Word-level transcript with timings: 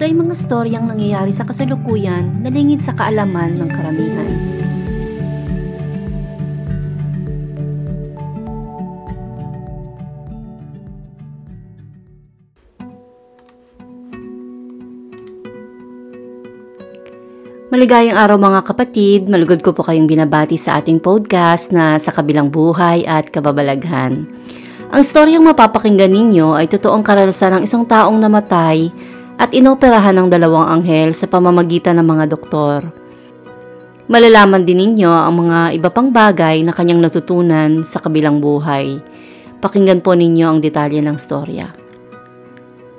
ito 0.00 0.08
ay 0.08 0.16
mga 0.16 0.32
storyang 0.32 0.88
nangyayari 0.88 1.28
sa 1.28 1.44
kasalukuyan 1.44 2.40
na 2.40 2.48
lingid 2.48 2.80
sa 2.80 2.96
kaalaman 2.96 3.52
ng 3.52 3.68
karamihan. 3.68 4.32
Maligayang 17.68 18.16
araw 18.16 18.40
mga 18.40 18.60
kapatid, 18.64 19.28
malugod 19.28 19.60
ko 19.60 19.76
po 19.76 19.84
kayong 19.84 20.08
binabati 20.08 20.56
sa 20.56 20.80
ating 20.80 21.04
podcast 21.04 21.76
na 21.76 22.00
sa 22.00 22.08
kabilang 22.08 22.48
buhay 22.48 23.04
at 23.04 23.28
kababalaghan. 23.28 24.24
Ang 24.88 25.02
storyang 25.04 25.44
mapapakinggan 25.44 26.08
ninyo 26.08 26.56
ay 26.56 26.72
totoong 26.72 27.04
karanasan 27.04 27.60
ng 27.60 27.62
isang 27.68 27.84
taong 27.84 28.16
namatay 28.16 28.88
at 29.40 29.56
inoperahan 29.56 30.12
ng 30.20 30.28
dalawang 30.28 30.68
anghel 30.68 31.16
sa 31.16 31.24
pamamagitan 31.24 31.96
ng 31.96 32.04
mga 32.04 32.24
doktor. 32.28 32.92
Malalaman 34.10 34.68
din 34.68 34.84
ninyo 34.84 35.08
ang 35.08 35.48
mga 35.48 35.58
iba 35.80 35.88
pang 35.88 36.12
bagay 36.12 36.60
na 36.60 36.76
kanyang 36.76 37.00
natutunan 37.00 37.80
sa 37.80 38.04
kabilang 38.04 38.42
buhay. 38.42 39.00
Pakinggan 39.64 40.04
po 40.04 40.12
ninyo 40.12 40.44
ang 40.44 40.58
detalye 40.60 41.00
ng 41.00 41.16
storya. 41.16 41.72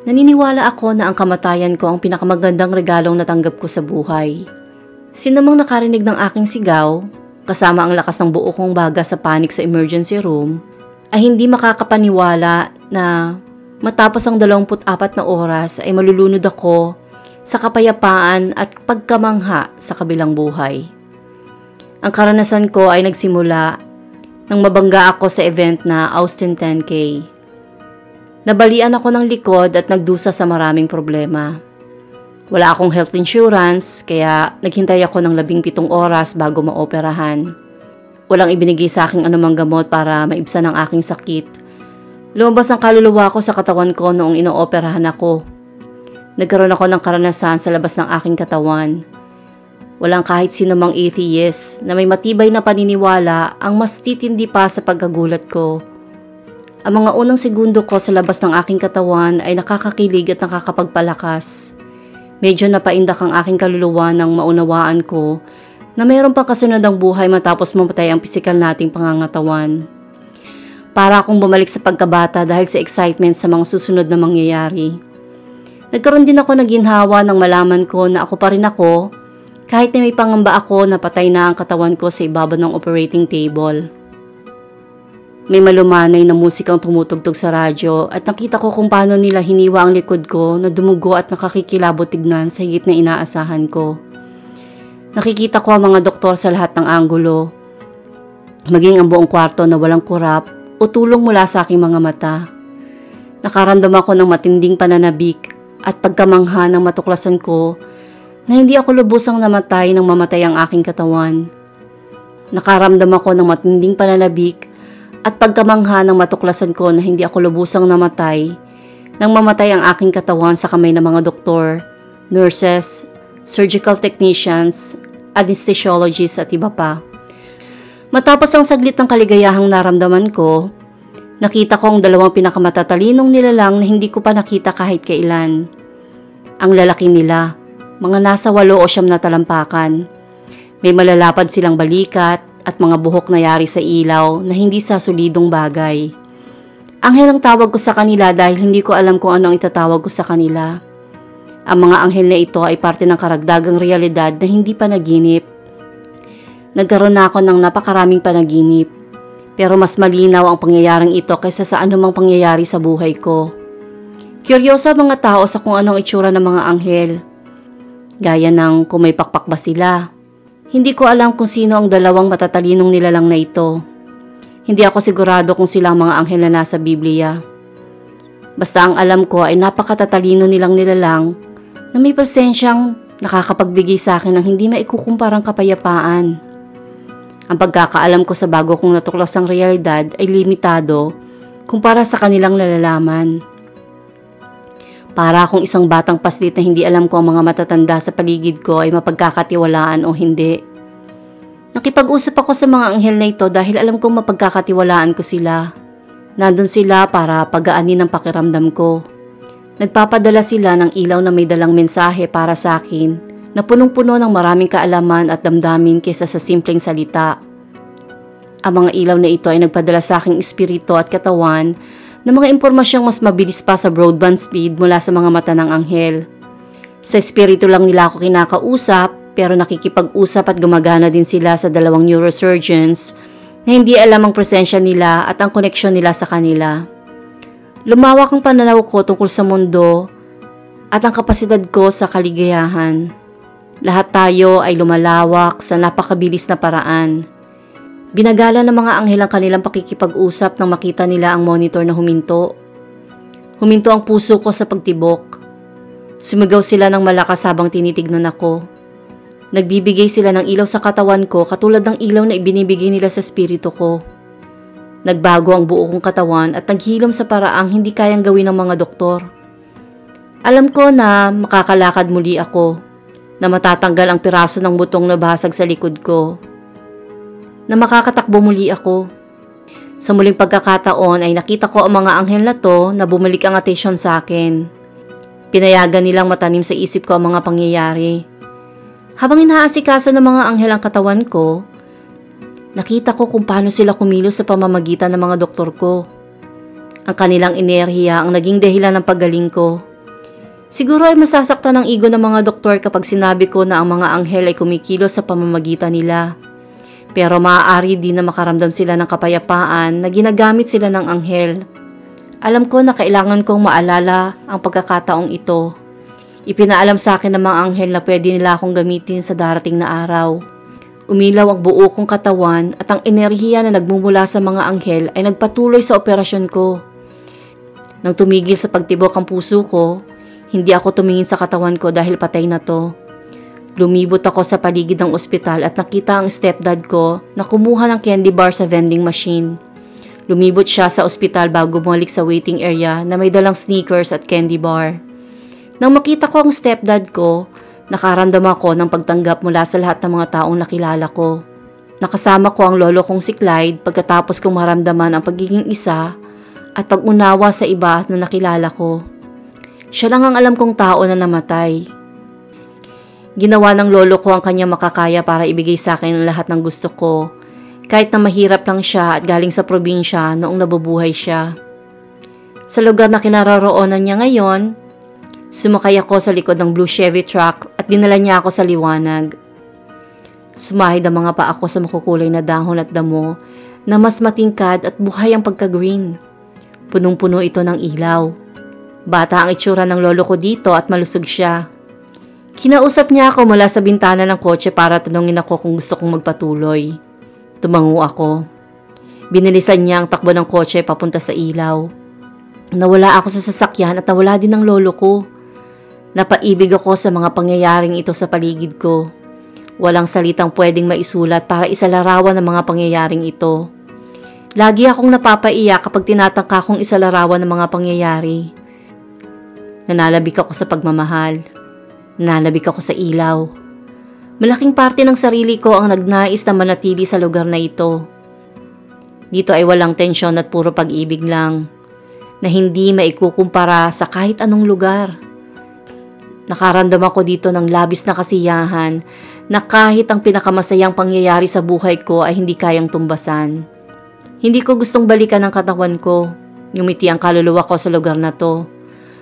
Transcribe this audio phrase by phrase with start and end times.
[0.01, 4.49] Naniniwala ako na ang kamatayan ko ang pinakamagandang regalong natanggap ko sa buhay.
[5.13, 7.05] Sinamang nakarinig ng aking sigaw,
[7.45, 10.57] kasama ang lakas ng buo kong baga sa panik sa emergency room,
[11.13, 13.35] ay hindi makakapaniwala na
[13.81, 14.85] Matapos ang 24
[15.17, 16.93] na oras ay malulunod ako
[17.41, 20.85] sa kapayapaan at pagkamangha sa kabilang buhay.
[22.05, 23.81] Ang karanasan ko ay nagsimula
[24.53, 27.25] nang mabangga ako sa event na Austin 10K.
[28.45, 31.57] Nabalian ako ng likod at nagdusa sa maraming problema.
[32.53, 37.49] Wala akong health insurance kaya naghintay ako ng labing pitong oras bago maoperahan.
[38.29, 41.60] Walang ibinigay sa aking anumang gamot para maibsan ang aking sakit
[42.31, 45.43] Lumabas ang kaluluwa ko sa katawan ko noong inooperahan ako.
[46.39, 49.03] Nagkaroon ako ng karanasan sa labas ng aking katawan.
[49.99, 54.79] Walang kahit sino mang atheist na may matibay na paniniwala ang mas titindi pa sa
[54.79, 55.83] pagkagulat ko.
[56.87, 61.75] Ang mga unang segundo ko sa labas ng aking katawan ay nakakakilig at nakakapagpalakas.
[62.39, 65.43] Medyo napaindak ang aking kaluluwa nang maunawaan ko
[65.99, 69.83] na mayroon pang kasunod ang buhay matapos mamatay ang pisikal nating pangangatawan.
[70.91, 74.91] Para akong bumalik sa pagkabata dahil sa excitement sa mga susunod na mangyayari.
[75.91, 79.11] Nagkaroon din ako ng ginhawa nang malaman ko na ako pa rin ako
[79.71, 83.23] kahit na may pangamba ako na patay na ang katawan ko sa ibaba ng operating
[83.23, 83.87] table.
[85.47, 89.95] May malumanay na musikang tumutugtog sa radyo at nakita ko kung paano nila hiniwa ang
[89.95, 93.95] likod ko na dumugo at nakakikilabot tignan sa higit na inaasahan ko.
[95.15, 97.51] Nakikita ko ang mga doktor sa lahat ng anggulo.
[98.67, 102.49] Maging ang buong kwarto na walang kurap o tulong mula sa aking mga mata.
[103.45, 105.53] Nakaramdam ako ng matinding pananabik
[105.85, 107.77] at pagkamangha ng matuklasan ko
[108.49, 111.45] na hindi ako lubusang namatay nang mamatay ang aking katawan.
[112.49, 114.65] Nakaramdam ako ng matinding pananabik
[115.21, 118.57] at pagkamangha ng matuklasan ko na hindi ako lubusang namatay
[119.21, 121.85] nang mamatay ang aking katawan sa kamay ng mga doktor,
[122.33, 123.05] nurses,
[123.45, 124.97] surgical technicians,
[125.37, 127.10] anesthesiologists at iba pa.
[128.11, 130.67] Matapos ang saglit ng kaligayahang naramdaman ko,
[131.39, 135.71] nakita ko ang dalawang pinakamatatalinong nilalang na hindi ko pa nakita kahit kailan.
[136.59, 137.55] Ang lalaki nila,
[138.03, 140.11] mga nasa walo o siyam na talampakan.
[140.83, 145.47] May malalapad silang balikat at mga buhok na yari sa ilaw na hindi sa solidong
[145.47, 146.11] bagay.
[146.99, 150.27] Anghel ang tawag ko sa kanila dahil hindi ko alam kung anong itatawag ko sa
[150.27, 150.83] kanila.
[151.63, 155.50] Ang mga anghel na ito ay parte ng karagdagang realidad na hindi pa naginip
[156.71, 158.87] Nagkaroon na ako ng napakaraming panaginip.
[159.59, 163.51] Pero mas malinaw ang pangyayaring ito kaysa sa anumang pangyayari sa buhay ko.
[164.41, 167.11] Kuryosa mga tao sa kung anong itsura ng mga anghel.
[168.17, 170.09] Gaya ng kung may pakpak ba sila.
[170.71, 173.83] Hindi ko alam kung sino ang dalawang matatalinong nilalang na ito.
[174.63, 177.35] Hindi ako sigurado kung sila ang mga anghel na nasa Biblia.
[178.55, 181.35] Basta ang alam ko ay napakatatalino nilang nilalang
[181.91, 186.50] na may presensyang nakakapagbigay sa akin ng hindi maikukumparang kapayapaan.
[187.51, 191.11] Ang pagkakaalam ko sa bago kong natuklasang realidad ay limitado
[191.67, 193.43] kumpara sa kanilang nalalaman.
[195.11, 198.79] Para akong isang batang paslit na hindi alam ko ang mga matatanda sa paligid ko
[198.79, 200.63] ay mapagkakatiwalaan o hindi.
[201.75, 205.75] Nakipag-usap ako sa mga anghel na ito dahil alam kong mapagkakatiwalaan ko sila.
[206.39, 209.03] Nandun sila para pagaanin ang pakiramdam ko.
[209.75, 214.71] Nagpapadala sila ng ilaw na may dalang mensahe para sa akin na punong-puno ng maraming
[214.71, 217.39] kaalaman at damdamin kaysa sa simpleng salita.
[218.61, 221.73] Ang mga ilaw na ito ay nagpadala sa aking espiritu at katawan
[222.21, 226.29] ng mga impormasyong mas mabilis pa sa broadband speed mula sa mga mata ng anghel.
[227.01, 233.17] Sa espiritu lang nila ako kinakausap pero nakikipag-usap at gumagana din sila sa dalawang neurosurgeons
[233.65, 236.85] na hindi alam ang presensya nila at ang koneksyon nila sa kanila.
[237.81, 240.05] Lumawak ang pananaw ko tungkol sa mundo
[240.93, 243.20] at ang kapasidad ko sa kaligayahan.
[243.81, 247.25] Lahat tayo ay lumalawak sa napakabilis na paraan.
[248.13, 252.53] Binagala ng mga anghel ang kanilang pakikipag-usap nang makita nila ang monitor na huminto.
[253.57, 255.41] Huminto ang puso ko sa pagtibok.
[256.21, 258.61] Sumigaw sila ng malakas habang tinitignan ako.
[259.49, 263.73] Nagbibigay sila ng ilaw sa katawan ko katulad ng ilaw na ibinibigay nila sa spirito
[263.73, 263.97] ko.
[265.01, 269.25] Nagbago ang buo kong katawan at naghilom sa paraang hindi kayang gawin ng mga doktor.
[270.45, 272.90] Alam ko na makakalakad muli ako,
[273.41, 276.37] na matatanggal ang piraso ng butong na basag sa likod ko,
[277.65, 279.09] na makakatakbo muli ako.
[279.97, 283.97] Sa muling pagkakataon ay nakita ko ang mga anghel na to na bumalik ang atensyon
[283.97, 284.69] sa akin.
[285.49, 288.25] Pinayagan nilang matanim sa isip ko ang mga pangyayari.
[289.17, 291.65] Habang inaasikaso ng mga anghel ang katawan ko,
[292.71, 296.07] Nakita ko kung paano sila kumilos sa pamamagitan ng mga doktor ko.
[297.03, 299.83] Ang kanilang enerhiya ang naging dahilan ng paggaling ko.
[300.71, 304.47] Siguro ay masasaktan ng ego ng mga doktor kapag sinabi ko na ang mga anghel
[304.47, 306.39] ay kumikilos sa pamamagitan nila.
[307.11, 311.67] Pero maaari din na makaramdam sila ng kapayapaan na ginagamit sila ng anghel.
[312.39, 315.75] Alam ko na kailangan kong maalala ang pagkakataong ito.
[316.47, 320.39] Ipinaalam sa akin ng mga anghel na pwede nila akong gamitin sa darating na araw.
[321.11, 325.83] Umilaw ang buo kong katawan at ang enerhiya na nagmumula sa mga anghel ay nagpatuloy
[325.83, 326.79] sa operasyon ko.
[328.07, 329.99] Nang tumigil sa pagtibok ang puso ko,
[330.51, 332.91] hindi ako tumingin sa katawan ko dahil patay na to.
[333.79, 338.29] Lumibot ako sa paligid ng ospital at nakita ang stepdad ko na kumuha ng candy
[338.29, 339.55] bar sa vending machine.
[340.27, 344.59] Lumibot siya sa ospital bago bumalik sa waiting area na may dalang sneakers at candy
[344.59, 344.99] bar.
[345.79, 347.47] Nang makita ko ang stepdad ko,
[347.91, 351.43] Nakaramdam ako ng pagtanggap mula sa lahat ng mga taong nakilala ko.
[351.99, 356.15] Nakasama ko ang lolo kong si Clyde pagkatapos kong maramdaman ang pagiging isa
[356.71, 359.03] at pag-unawa sa iba na nakilala ko.
[359.91, 361.85] Siya lang ang alam kong tao na namatay.
[363.35, 366.89] Ginawa ng lolo ko ang kanyang makakaya para ibigay sa akin ang lahat ng gusto
[366.91, 367.29] ko,
[367.91, 371.53] kahit na mahirap lang siya at galing sa probinsya noong nabubuhay siya.
[372.65, 374.81] Sa lugar na kinaroroonan niya ngayon,
[375.51, 379.35] Sumakay ako sa likod ng blue Chevy truck at dinala niya ako sa liwanag.
[380.55, 383.35] Sumahid ang mga paa ko sa makukulay na dahon at damo
[383.83, 386.15] na mas matingkad at buhay ang pagka-green.
[386.87, 388.31] Punong-puno ito ng ilaw.
[389.01, 391.65] Bata ang itsura ng lolo ko dito at malusog siya.
[392.53, 396.93] Kinausap niya ako mula sa bintana ng kotse para tanungin ako kung gusto kong magpatuloy.
[397.57, 398.45] Tumango ako.
[399.33, 401.89] Binilisan niya ang takbo ng kotse papunta sa ilaw.
[402.77, 405.25] Nawala ako sa sasakyan at nawala din ang lolo ko.
[406.13, 409.09] Napaibig ako sa mga pangyayaring ito sa paligid ko.
[409.81, 413.73] Walang salitang pwedeng maisulat para isalarawan ang mga pangyayaring ito.
[414.53, 418.60] Lagi akong napapaiyak kapag tinatangka kong isalarawan ng mga pangyayari.
[419.89, 421.41] Nanalabik ako sa pagmamahal.
[422.21, 423.49] Nanalabik ako sa ilaw.
[424.41, 428.05] Malaking parte ng sarili ko ang nagnais na manatili sa lugar na ito.
[429.29, 431.69] Dito ay walang tensyon at puro pag-ibig lang
[432.41, 435.13] na hindi maikukumpara sa kahit anong lugar.
[436.49, 438.99] Nakaramdam ako dito ng labis na kasiyahan
[439.47, 443.63] na kahit ang pinakamasayang pangyayari sa buhay ko ay hindi kayang tumbasan.
[444.41, 446.33] Hindi ko gustong balikan ang katawan ko.
[446.73, 448.80] Yumiti ang kaluluwa ko sa lugar na to.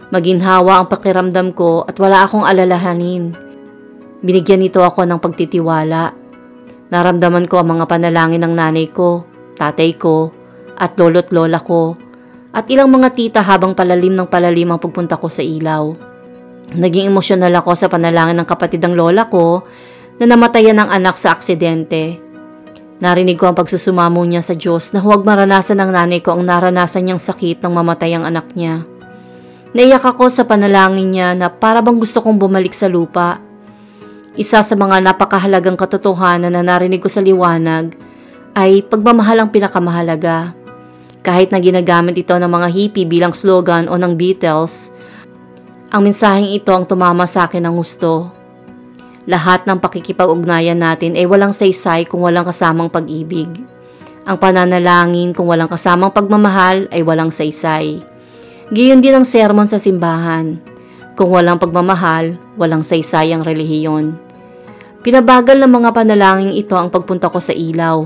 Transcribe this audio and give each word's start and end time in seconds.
Maginhawa 0.09 0.81
ang 0.81 0.87
pakiramdam 0.89 1.53
ko 1.53 1.85
at 1.85 1.93
wala 2.01 2.25
akong 2.25 2.41
alalahanin. 2.41 3.37
Binigyan 4.25 4.65
nito 4.65 4.81
ako 4.81 5.05
ng 5.05 5.21
pagtitiwala. 5.21 6.17
Naramdaman 6.89 7.45
ko 7.45 7.61
ang 7.61 7.77
mga 7.77 7.85
panalangin 7.85 8.41
ng 8.41 8.53
nanay 8.57 8.89
ko, 8.89 9.29
tatay 9.53 9.93
ko, 9.93 10.33
at 10.73 10.97
lolo't 10.97 11.29
lola 11.29 11.61
ko, 11.61 11.93
at 12.49 12.65
ilang 12.73 12.89
mga 12.89 13.13
tita 13.13 13.41
habang 13.45 13.77
palalim 13.77 14.17
ng 14.17 14.25
palalim 14.25 14.73
ang 14.73 14.81
pagpunta 14.81 15.13
ko 15.13 15.29
sa 15.29 15.45
ilaw. 15.45 15.93
Naging 16.73 17.13
emosyonal 17.13 17.53
ako 17.61 17.77
sa 17.77 17.85
panalangin 17.85 18.41
ng 18.41 18.49
kapatid 18.49 18.81
ng 18.81 18.97
lola 18.97 19.29
ko 19.29 19.61
na 20.17 20.25
namatayan 20.25 20.81
ng 20.81 20.89
anak 20.89 21.21
sa 21.21 21.37
aksidente. 21.37 22.17
Narinig 22.99 23.37
ko 23.37 23.53
ang 23.53 23.55
pagsusumamo 23.55 24.25
niya 24.25 24.41
sa 24.41 24.57
Diyos 24.57 24.91
na 24.91 24.99
huwag 24.99 25.21
maranasan 25.21 25.79
ng 25.79 25.91
nanay 25.93 26.19
ko 26.19 26.35
ang 26.35 26.43
naranasan 26.43 27.05
niyang 27.05 27.21
sakit 27.21 27.61
ng 27.61 27.71
mamatay 27.71 28.17
ang 28.17 28.25
anak 28.25 28.51
niya. 28.57 28.83
Naiyak 29.69 30.01
ako 30.01 30.33
sa 30.33 30.49
panalangin 30.49 31.13
niya 31.13 31.37
na 31.37 31.45
para 31.45 31.77
bang 31.85 32.01
gusto 32.01 32.25
kong 32.25 32.41
bumalik 32.41 32.73
sa 32.73 32.89
lupa. 32.89 33.37
Isa 34.33 34.65
sa 34.65 34.73
mga 34.73 34.97
napakahalagang 35.05 35.77
katotohanan 35.77 36.49
na 36.49 36.65
narinig 36.65 36.97
ko 36.97 37.09
sa 37.11 37.21
liwanag 37.21 37.93
ay 38.57 38.81
pagmamahal 38.81 39.45
ang 39.45 39.49
pinakamahalaga. 39.53 40.57
Kahit 41.21 41.53
na 41.53 41.61
ginagamit 41.61 42.17
ito 42.17 42.33
ng 42.33 42.49
mga 42.49 42.67
hippie 42.73 43.05
bilang 43.05 43.35
slogan 43.35 43.85
o 43.85 43.93
ng 43.93 44.17
Beatles, 44.17 44.89
ang 45.93 46.01
mensaheng 46.01 46.49
ito 46.49 46.73
ang 46.73 46.89
tumama 46.89 47.29
sa 47.29 47.45
akin 47.45 47.69
ng 47.69 47.75
gusto. 47.77 48.33
Lahat 49.29 49.69
ng 49.69 49.77
pakikipag-ugnayan 49.77 50.81
natin 50.81 51.13
ay 51.13 51.29
walang 51.29 51.53
saysay 51.53 52.09
kung 52.09 52.25
walang 52.25 52.49
kasamang 52.49 52.89
pag-ibig. 52.89 53.53
Ang 54.25 54.37
pananalangin 54.41 55.29
kung 55.37 55.45
walang 55.45 55.69
kasamang 55.69 56.09
pagmamahal 56.09 56.89
ay 56.89 57.05
walang 57.05 57.29
saysay. 57.29 58.01
Giyon 58.69 59.01
din 59.01 59.17
ang 59.17 59.25
sermon 59.25 59.65
sa 59.65 59.81
simbahan. 59.81 60.61
Kung 61.17 61.33
walang 61.33 61.57
pagmamahal, 61.57 62.37
walang 62.53 62.85
saysay 62.85 63.33
ang 63.33 63.41
relihiyon. 63.41 64.13
Pinabagal 65.01 65.57
ng 65.57 65.71
mga 65.73 65.89
panalangin 65.89 66.53
ito 66.53 66.77
ang 66.77 66.93
pagpunta 66.93 67.33
ko 67.33 67.41
sa 67.41 67.49
ilaw. 67.49 68.05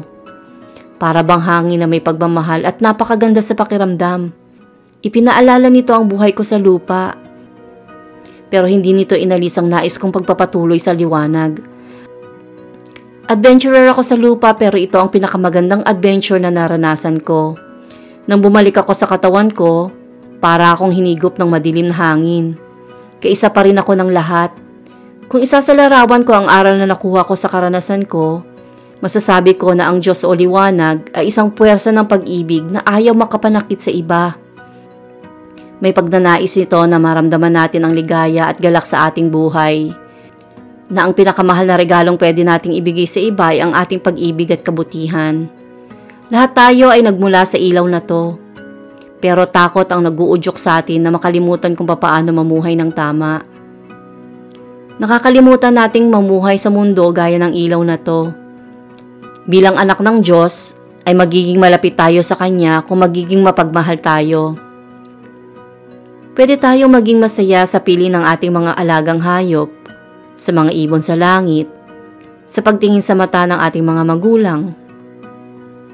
Para 0.95 1.19
bang 1.19 1.43
hangin 1.43 1.83
na 1.83 1.87
may 1.89 1.99
pagmamahal 1.99 2.63
at 2.63 2.79
napakaganda 2.79 3.43
sa 3.43 3.59
pakiramdam. 3.59 4.31
Ipinaalala 5.03 5.67
nito 5.67 5.91
ang 5.91 6.07
buhay 6.07 6.31
ko 6.31 6.47
sa 6.47 6.55
lupa 6.55 7.19
pero 8.53 8.69
hindi 8.69 8.93
nito 8.93 9.17
inalis 9.17 9.57
ang 9.57 9.65
nais 9.65 9.97
kong 9.97 10.13
pagpapatuloy 10.13 10.77
sa 10.77 10.93
liwanag. 10.93 11.57
Adventurer 13.25 13.89
ako 13.89 14.01
sa 14.05 14.13
lupa 14.13 14.53
pero 14.53 14.77
ito 14.77 15.01
ang 15.01 15.09
pinakamagandang 15.09 15.81
adventure 15.89 16.37
na 16.37 16.53
naranasan 16.53 17.17
ko. 17.17 17.57
Nang 18.29 18.45
bumalik 18.45 18.77
ako 18.77 18.93
sa 18.93 19.09
katawan 19.09 19.49
ko, 19.49 19.89
para 20.43 20.75
akong 20.75 20.91
hinigop 20.91 21.39
ng 21.39 21.47
madilim 21.47 21.87
na 21.87 21.95
hangin. 21.95 22.59
Kaisa 23.23 23.47
pa 23.47 23.63
rin 23.63 23.79
ako 23.79 23.95
ng 23.95 24.11
lahat. 24.11 24.51
Kung 25.31 25.39
isasalarawan 25.39 26.27
ko 26.27 26.35
ang 26.35 26.51
aral 26.51 26.75
na 26.75 26.83
nakuha 26.83 27.23
ko 27.23 27.39
sa 27.39 27.47
karanasan 27.47 28.03
ko, 28.03 28.43
masasabi 28.99 29.55
ko 29.55 29.71
na 29.71 29.87
ang 29.87 30.03
Diyos 30.03 30.27
o 30.27 30.35
liwanag 30.35 31.15
ay 31.15 31.31
isang 31.31 31.47
puwersa 31.47 31.95
ng 31.95 32.03
pag-ibig 32.03 32.67
na 32.67 32.83
ayaw 32.83 33.15
makapanakit 33.15 33.79
sa 33.79 33.95
iba. 33.95 34.35
May 35.79 35.95
pagnanais 35.95 36.51
nito 36.59 36.79
na 36.83 36.99
maramdaman 36.99 37.55
natin 37.55 37.87
ang 37.87 37.95
ligaya 37.95 38.51
at 38.51 38.59
galak 38.59 38.83
sa 38.83 39.07
ating 39.07 39.31
buhay. 39.31 39.95
Na 40.91 41.07
ang 41.07 41.15
pinakamahal 41.15 41.63
na 41.63 41.79
regalong 41.79 42.19
pwede 42.19 42.43
nating 42.43 42.75
ibigay 42.75 43.07
sa 43.07 43.23
iba 43.23 43.55
ay 43.55 43.63
ang 43.63 43.71
ating 43.71 44.03
pag-ibig 44.03 44.51
at 44.51 44.59
kabutihan. 44.59 45.47
Lahat 46.27 46.51
tayo 46.51 46.91
ay 46.91 46.99
nagmula 46.99 47.47
sa 47.47 47.55
ilaw 47.55 47.87
na 47.87 48.03
to. 48.03 48.42
Pero 49.23 49.47
takot 49.47 49.87
ang 49.87 50.03
naguudyok 50.03 50.59
sa 50.59 50.83
atin 50.83 50.99
na 50.99 51.15
makalimutan 51.15 51.71
kung 51.79 51.87
papaano 51.87 52.35
mamuhay 52.35 52.75
ng 52.75 52.91
tama. 52.91 53.39
Nakakalimutan 54.99 55.79
nating 55.79 56.11
mamuhay 56.11 56.59
sa 56.59 56.67
mundo 56.67 57.07
gaya 57.15 57.39
ng 57.39 57.55
ilaw 57.55 57.79
na 57.87 57.95
to. 57.95 58.35
Bilang 59.47 59.79
anak 59.79 60.03
ng 60.03 60.19
Diyos, 60.19 60.75
ay 61.07 61.15
magiging 61.15 61.55
malapit 61.55 61.95
tayo 61.95 62.19
sa 62.19 62.35
Kanya 62.35 62.83
kung 62.83 62.99
magiging 62.99 63.39
mapagmahal 63.39 63.95
tayo. 64.03 64.59
Pwede 66.35 66.59
tayong 66.59 66.91
maging 66.91 67.23
masaya 67.23 67.63
sa 67.63 67.79
pili 67.79 68.11
ng 68.11 68.27
ating 68.27 68.51
mga 68.51 68.75
alagang 68.75 69.23
hayop, 69.23 69.71
sa 70.35 70.51
mga 70.51 70.71
ibon 70.83 70.99
sa 70.99 71.15
langit, 71.15 71.71
sa 72.43 72.59
pagtingin 72.59 73.03
sa 73.05 73.15
mata 73.15 73.47
ng 73.47 73.59
ating 73.59 73.85
mga 73.85 74.03
magulang. 74.03 74.61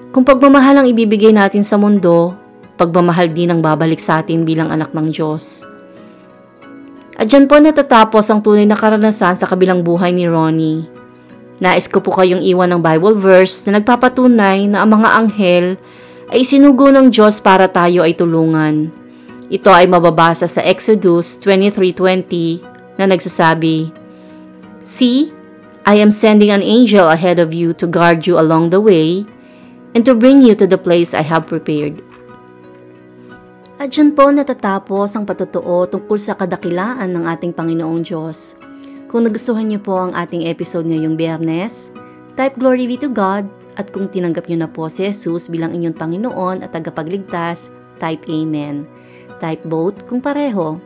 Kung 0.09 0.25
pagmamahal 0.25 0.81
ang 0.81 0.87
ibibigay 0.89 1.29
natin 1.29 1.61
sa 1.61 1.77
mundo, 1.77 2.33
pagmamahal 2.79 3.27
din 3.35 3.51
ang 3.51 3.59
babalik 3.59 3.99
sa 3.99 4.23
atin 4.23 4.47
bilang 4.47 4.71
anak 4.71 4.95
ng 4.95 5.11
Diyos. 5.11 5.67
At 7.19 7.27
dyan 7.27 7.51
po 7.51 7.59
natatapos 7.59 8.31
ang 8.31 8.39
tunay 8.39 8.63
na 8.63 8.79
karanasan 8.79 9.35
sa 9.35 9.43
kabilang 9.43 9.83
buhay 9.83 10.15
ni 10.15 10.23
Ronnie. 10.23 10.87
Nais 11.59 11.91
ko 11.91 11.99
po 11.99 12.15
kayong 12.15 12.39
iwan 12.39 12.71
ng 12.71 12.79
Bible 12.79 13.19
verse 13.19 13.67
na 13.67 13.83
nagpapatunay 13.83 14.71
na 14.71 14.87
ang 14.87 14.95
mga 14.95 15.09
anghel 15.19 15.65
ay 16.31 16.47
sinugo 16.47 16.87
ng 16.87 17.11
Diyos 17.11 17.43
para 17.43 17.67
tayo 17.67 18.07
ay 18.07 18.15
tulungan. 18.15 18.87
Ito 19.51 19.67
ay 19.67 19.91
mababasa 19.91 20.47
sa 20.47 20.63
Exodus 20.63 21.35
23.20 21.43 22.63
na 22.95 23.11
nagsasabi, 23.11 23.91
See, 24.79 25.35
I 25.83 25.99
am 25.99 26.15
sending 26.15 26.55
an 26.55 26.63
angel 26.63 27.11
ahead 27.11 27.35
of 27.43 27.51
you 27.51 27.75
to 27.75 27.89
guard 27.89 28.23
you 28.23 28.39
along 28.39 28.71
the 28.71 28.79
way 28.79 29.27
and 29.91 30.07
to 30.07 30.15
bring 30.15 30.39
you 30.39 30.55
to 30.55 30.63
the 30.63 30.79
place 30.79 31.11
I 31.11 31.27
have 31.27 31.51
prepared. 31.51 31.99
At 33.79 33.95
dyan 33.95 34.11
po 34.11 34.27
natatapos 34.27 35.15
ang 35.15 35.23
patotoo 35.23 35.87
tungkol 35.87 36.19
sa 36.19 36.35
kadakilaan 36.35 37.15
ng 37.15 37.23
ating 37.31 37.55
Panginoong 37.55 38.03
Diyos. 38.03 38.59
Kung 39.07 39.23
nagustuhan 39.23 39.71
niyo 39.71 39.79
po 39.79 39.95
ang 39.95 40.11
ating 40.13 40.45
episode 40.51 40.85
ngayong 40.85 41.15
biyernes, 41.15 41.95
type 42.35 42.59
Glory 42.59 42.85
be 42.91 42.99
to 42.99 43.07
God 43.07 43.47
at 43.79 43.89
kung 43.95 44.11
tinanggap 44.11 44.51
niyo 44.51 44.67
na 44.67 44.69
po 44.69 44.91
si 44.91 45.07
Jesus 45.07 45.47
bilang 45.47 45.71
inyong 45.71 45.95
Panginoon 45.95 46.61
at 46.61 46.75
tagapagligtas, 46.75 47.71
type 47.97 48.27
Amen 48.27 48.83
type 49.39 49.63
both 49.65 50.03
kung 50.05 50.19
pareho. 50.19 50.77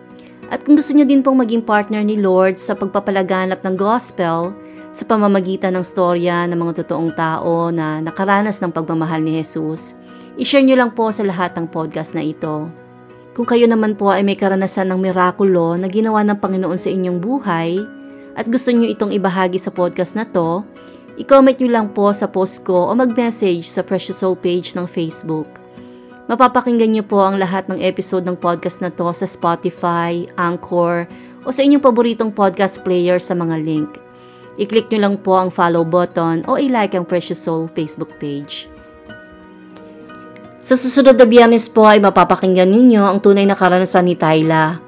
At 0.53 0.61
kung 0.61 0.77
gusto 0.77 0.93
niyo 0.93 1.09
din 1.09 1.25
pong 1.25 1.41
maging 1.41 1.65
partner 1.65 2.05
ni 2.05 2.21
Lord 2.21 2.61
sa 2.61 2.77
pagpapalaganap 2.77 3.65
ng 3.65 3.75
gospel 3.75 4.53
sa 4.93 5.03
pamamagitan 5.09 5.73
ng 5.73 5.81
storya 5.81 6.45
ng 6.45 6.55
mga 6.55 6.85
totoong 6.85 7.11
tao 7.17 7.73
na 7.73 7.97
nakaranas 8.05 8.61
ng 8.61 8.69
pagmamahal 8.69 9.25
ni 9.25 9.41
Jesus, 9.41 9.97
ishare 10.37 10.61
niyo 10.61 10.77
lang 10.77 10.93
po 10.93 11.09
sa 11.09 11.25
lahat 11.25 11.57
ng 11.57 11.65
podcast 11.65 12.13
na 12.13 12.21
ito. 12.21 12.69
Kung 13.33 13.49
kayo 13.49 13.65
naman 13.65 13.97
po 13.97 14.13
ay 14.13 14.21
may 14.21 14.37
karanasan 14.37 14.93
ng 14.93 15.09
mirakulo 15.09 15.73
na 15.73 15.89
ginawa 15.89 16.21
ng 16.21 16.37
Panginoon 16.37 16.77
sa 16.77 16.93
inyong 16.93 17.17
buhay 17.17 17.81
at 18.37 18.45
gusto 18.45 18.69
niyo 18.69 18.93
itong 18.93 19.09
ibahagi 19.09 19.57
sa 19.57 19.73
podcast 19.73 20.13
na 20.13 20.21
to, 20.21 20.61
i-comment 21.17 21.57
niyo 21.57 21.73
lang 21.73 21.89
po 21.97 22.13
sa 22.13 22.29
post 22.29 22.61
ko 22.61 22.89
o 22.89 22.91
mag-message 22.93 23.65
sa 23.65 23.81
Precious 23.81 24.21
Soul 24.21 24.37
page 24.37 24.77
ng 24.77 24.85
Facebook. 24.85 25.49
Mapapakinggan 26.29 26.93
niyo 26.93 27.03
po 27.09 27.25
ang 27.25 27.41
lahat 27.41 27.65
ng 27.73 27.81
episode 27.81 28.21
ng 28.25 28.37
podcast 28.37 28.85
na 28.85 28.93
to 28.93 29.09
sa 29.09 29.25
Spotify, 29.25 30.29
Anchor, 30.37 31.09
o 31.41 31.49
sa 31.49 31.65
inyong 31.65 31.81
paboritong 31.81 32.29
podcast 32.29 32.85
player 32.85 33.17
sa 33.17 33.33
mga 33.33 33.59
link. 33.65 33.89
I-click 34.61 34.93
nyo 34.93 35.09
lang 35.09 35.15
po 35.17 35.41
ang 35.41 35.49
follow 35.49 35.81
button 35.81 36.45
o 36.45 36.61
i-like 36.61 36.93
ang 36.93 37.03
Precious 37.03 37.41
Soul 37.41 37.65
Facebook 37.73 38.13
page. 38.21 38.72
Sa 40.63 40.79
susunod 40.79 41.19
na 41.19 41.27
biyernes 41.27 41.67
po 41.67 41.83
ay 41.83 41.99
mapapakinggan 41.99 42.71
ninyo 42.71 43.03
ang 43.03 43.19
tunay 43.19 43.43
na 43.43 43.51
karanasan 43.51 44.07
ni 44.07 44.15
Tyla. 44.15 44.79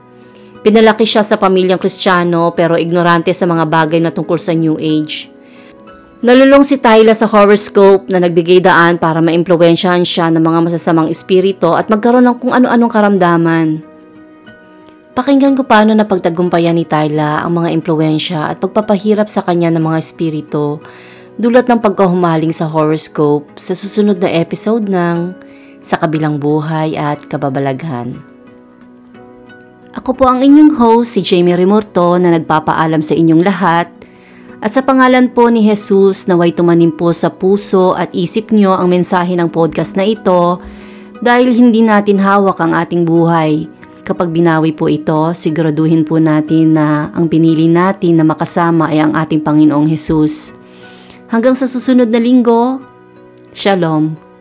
Pinalaki 0.63 1.03
siya 1.03 1.19
sa 1.19 1.35
pamilyang 1.35 1.83
kristyano 1.83 2.55
pero 2.55 2.79
ignorante 2.79 3.35
sa 3.35 3.43
mga 3.43 3.67
bagay 3.67 3.99
na 3.99 4.15
tungkol 4.15 4.39
sa 4.39 4.55
New 4.55 4.79
Age. 4.79 5.27
Nalulong 6.23 6.63
si 6.63 6.79
Tyla 6.79 7.11
sa 7.11 7.27
horoscope 7.27 8.07
na 8.07 8.23
nagbigay 8.23 8.63
daan 8.63 8.95
para 8.95 9.19
maimpluwensyahan 9.19 10.07
siya 10.07 10.31
ng 10.31 10.39
mga 10.39 10.59
masasamang 10.63 11.11
espiritu 11.11 11.75
at 11.75 11.91
magkaroon 11.91 12.23
ng 12.23 12.39
kung 12.39 12.55
ano-anong 12.55 12.91
karamdaman. 12.95 13.67
Pakinggan 15.11 15.59
ko 15.59 15.67
paano 15.67 15.91
na 15.91 16.07
pagtagumpayan 16.07 16.79
ni 16.79 16.87
Tyla 16.87 17.43
ang 17.43 17.51
mga 17.51 17.75
impluensya 17.75 18.47
at 18.47 18.63
pagpapahirap 18.63 19.27
sa 19.27 19.43
kanya 19.43 19.75
ng 19.75 19.83
mga 19.83 19.99
espiritu 19.99 20.79
dulot 21.35 21.67
ng 21.67 21.83
pagkahumaling 21.83 22.55
sa 22.55 22.63
horoscope 22.71 23.43
sa 23.59 23.75
susunod 23.75 24.23
na 24.23 24.31
episode 24.39 24.87
ng 24.87 25.35
Sa 25.85 26.01
Kabilang 26.01 26.41
Buhay 26.41 26.97
at 26.97 27.29
Kababalaghan. 27.29 28.17
Ako 29.93 30.17
po 30.17 30.25
ang 30.25 30.41
inyong 30.41 30.73
host, 30.81 31.13
si 31.13 31.21
Jamie 31.21 31.53
Rimorto 31.53 32.17
na 32.17 32.33
nagpapaalam 32.33 33.05
sa 33.05 33.13
inyong 33.13 33.45
lahat 33.45 33.87
at 34.65 34.73
sa 34.73 34.81
pangalan 34.81 35.29
po 35.29 35.45
ni 35.53 35.61
Jesus, 35.61 36.25
naway 36.25 36.49
tumanim 36.49 36.89
po 36.89 37.13
sa 37.13 37.29
puso 37.29 37.93
at 37.93 38.09
isip 38.17 38.49
nyo 38.49 38.73
ang 38.73 38.89
mensahe 38.89 39.37
ng 39.37 39.53
podcast 39.53 39.93
na 39.93 40.09
ito 40.09 40.57
dahil 41.21 41.53
hindi 41.53 41.85
natin 41.85 42.17
hawak 42.17 42.57
ang 42.57 42.73
ating 42.73 43.05
buhay. 43.05 43.69
Kapag 44.01 44.33
binawi 44.33 44.73
po 44.73 44.89
ito, 44.89 45.37
siguraduhin 45.37 46.01
po 46.01 46.17
natin 46.17 46.77
na 46.77 47.13
ang 47.13 47.29
pinili 47.29 47.69
natin 47.69 48.17
na 48.17 48.25
makasama 48.25 48.89
ay 48.89 49.05
ang 49.05 49.13
ating 49.13 49.45
Panginoong 49.45 49.85
Jesus. 49.85 50.57
Hanggang 51.29 51.53
sa 51.53 51.69
susunod 51.69 52.09
na 52.09 52.17
linggo, 52.17 52.81
Shalom. 53.53 54.34